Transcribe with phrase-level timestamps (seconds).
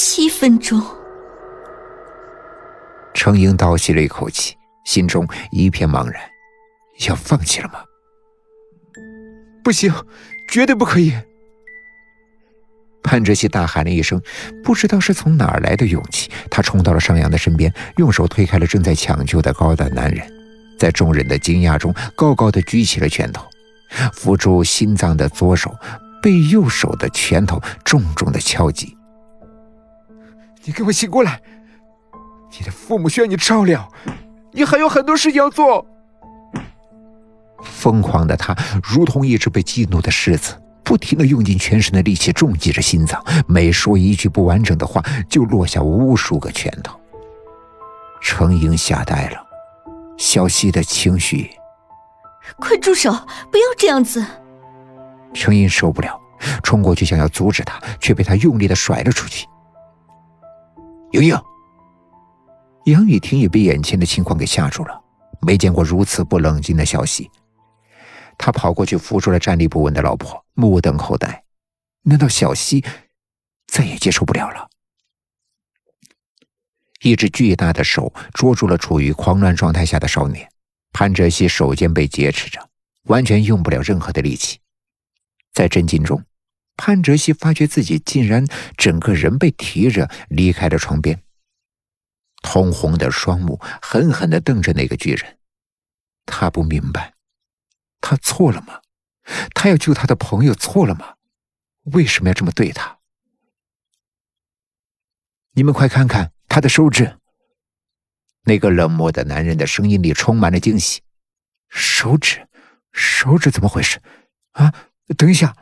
[0.00, 0.80] 七分钟。
[3.12, 6.22] 程英倒吸了一口气，心中一片茫然，
[7.08, 7.80] 要放弃了吗？
[9.64, 9.92] 不行，
[10.52, 11.12] 绝对不可以！
[13.02, 14.22] 潘哲熙大喊了一声，
[14.62, 20.24] 不知道是从哪儿来的勇气，他冲到了尚阳的身边，用手推开了正在抢救的高大男人，
[20.78, 23.44] 在众人的惊讶中，高高的举起了拳头，
[24.12, 25.74] 扶住心脏的左手
[26.22, 28.96] 被右手的拳头重重的敲击。
[30.68, 31.40] 你给我醒过来！
[32.52, 33.90] 你的父母需要你照料，
[34.52, 35.86] 你还有很多事情要做。
[37.62, 40.60] 疯狂的他，如同一只被激怒的狮子。
[40.84, 46.98] 不停的用尽全身的力气重击着心脏，每说一句不完整的话，就落下无数个拳头。
[48.20, 49.38] 程英吓呆了，
[50.18, 51.50] 小溪的情绪。
[52.58, 53.10] 快住手！
[53.50, 54.22] 不要这样子！
[55.32, 56.18] 程英受不了，
[56.62, 59.46] 冲过去想要阻止他，却被他用力的甩了出去。
[61.12, 61.34] 莹莹，
[62.84, 65.02] 杨雨婷也被眼前的情况给吓住了，
[65.40, 67.30] 没见过如此不冷静的小溪。
[68.36, 71.44] 他跑过去扶住了站立不稳的老婆，目瞪口呆。
[72.02, 72.84] 难道小西
[73.66, 74.68] 再也接受不了了？
[77.00, 80.46] 一只巨大的手捉住了处于狂乱状态下的少年，
[80.92, 82.68] 潘哲熙手肩被劫持着，
[83.04, 84.58] 完全用不了任何的力气。
[85.54, 86.22] 在震惊中，
[86.78, 91.20] 潘哲熙发觉自己竟然整个人被提着离开了床边，
[92.40, 95.38] 通红的双目狠狠的瞪着那个巨人。
[96.24, 97.14] 他不明白。
[98.00, 98.80] 他错了吗？
[99.54, 101.16] 他要救他的朋友错了吗？
[101.92, 102.98] 为什么要这么对他？
[105.52, 107.18] 你们快看看他的手指！
[108.44, 111.02] 那个冷漠的男人的声音里充满了惊喜。
[111.68, 112.46] 手指，
[112.92, 114.00] 手指怎么回事？
[114.52, 114.72] 啊！
[115.16, 115.56] 等一下！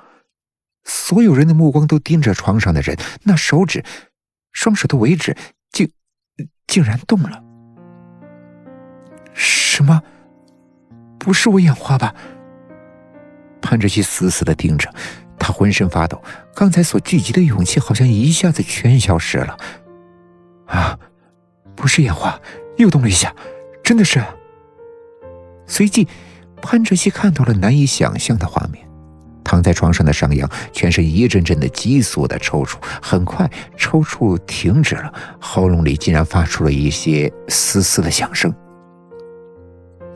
[0.87, 3.84] 所有人的目光都盯着床上的人，那手指，
[4.53, 5.37] 双手的尾指
[5.70, 5.91] 竟
[6.67, 7.42] 竟然动了。
[9.34, 10.03] 什么？
[11.19, 12.14] 不是我眼花吧？
[13.61, 14.89] 潘志熙死死的盯着，
[15.39, 16.23] 他浑身发抖，
[16.55, 19.58] 刚才所聚集的勇气好像一下子全消失了。
[20.67, 20.96] 啊，
[21.75, 22.41] 不是眼花，
[22.77, 23.35] 又动了一下，
[23.83, 24.25] 真的是。
[25.67, 26.07] 随即，
[26.63, 28.86] 潘志熙看到了难以想象的画面：
[29.56, 38.55] 躺在床上的上扬，全身一阵阵的急速的抽搐，很快抽搐停止了，喉咙里竟然发出了一些嘶嘶的响声。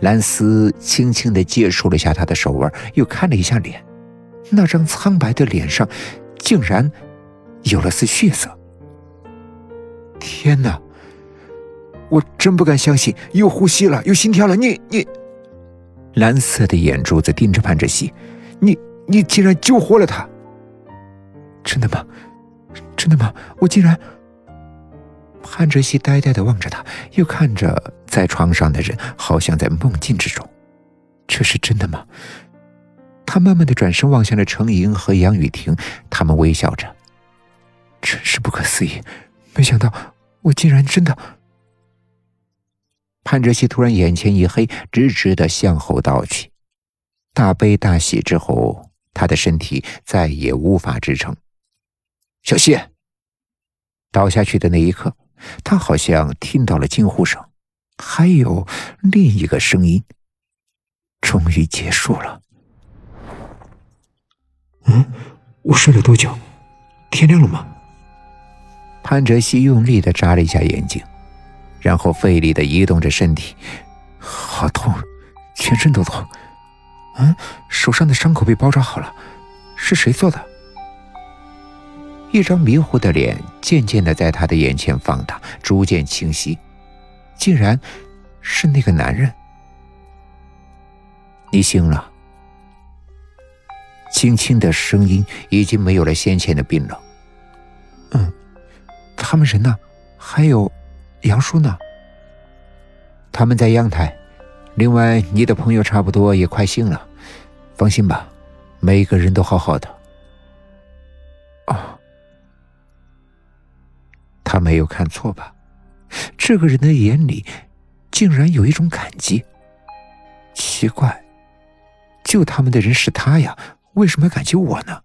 [0.01, 3.83] 兰斯轻轻地接触了一下他的手腕，又看了一下脸，
[4.51, 5.89] 那张苍白的脸上
[6.39, 6.93] 竟然
[7.63, 8.55] 有了丝血色。
[10.19, 10.79] 天哪！
[12.11, 14.55] 我真不敢相信，有呼吸了，有心跳了。
[14.55, 15.07] 你你，
[16.13, 18.13] 蓝色的眼珠子盯着潘哲熙，
[18.59, 18.77] 你
[19.11, 20.29] 你竟然救活了他！
[21.65, 22.07] 真的吗？
[22.97, 23.35] 真的吗？
[23.59, 23.99] 我竟然……
[25.43, 26.85] 潘哲熙呆呆的望着他，
[27.15, 30.49] 又看着在床上的人，好像在梦境之中。
[31.27, 32.07] 这是真的吗？
[33.27, 35.75] 他慢慢的转身望向了程莹和杨雨婷，
[36.09, 36.87] 他们微笑着。
[38.01, 39.03] 真是不可思议，
[39.57, 39.93] 没想到
[40.43, 41.19] 我竟然真的……
[43.25, 46.51] 潘哲熙突然眼前一黑，直直的向后倒去。
[47.35, 48.90] 大悲大喜之后，
[49.21, 51.37] 他的身体再也无法支撑。
[52.43, 52.91] 小谢
[54.11, 55.15] 倒下去的那一刻。
[55.63, 57.43] 他好像听到了惊呼声，
[57.99, 58.67] 还有
[59.03, 60.03] 另一个声音。
[61.21, 62.41] 终于结束了。
[64.85, 65.05] 嗯，
[65.61, 66.35] 我睡了多久？
[67.11, 67.67] 天亮了吗？
[69.03, 71.03] 潘哲熙用力的眨了一下眼睛，
[71.81, 73.55] 然后费力的移动着身体。
[74.19, 74.95] 好痛，
[75.57, 76.27] 全身都痛。
[77.21, 77.37] 嗯，
[77.69, 79.15] 手上的伤口被包扎好了，
[79.77, 80.45] 是谁做的？
[82.33, 86.59] 一张迷糊的脸渐渐的在他的眼前放大，逐渐清晰，
[87.37, 87.79] 竟然
[88.41, 89.31] 是那个男人。
[91.53, 92.09] 你醒了。
[94.13, 96.99] 轻轻的声音已经没有了先前的冰冷。
[98.13, 98.33] 嗯，
[99.17, 99.77] 他们人呢？
[100.17, 100.71] 还有
[101.23, 101.77] 杨叔呢？
[103.31, 104.15] 他们在阳台。
[104.75, 107.07] 另外，你的朋友差不多也快醒了。
[107.81, 108.29] 放心吧，
[108.79, 109.89] 每一个人都好好的。
[111.69, 111.99] 哦。
[114.45, 115.55] 他没有看错吧？
[116.37, 117.43] 这个人的眼里
[118.11, 119.43] 竟然有一种感激。
[120.53, 121.25] 奇怪，
[122.23, 123.57] 救他们的人是他呀，
[123.95, 125.01] 为什么要感激我呢？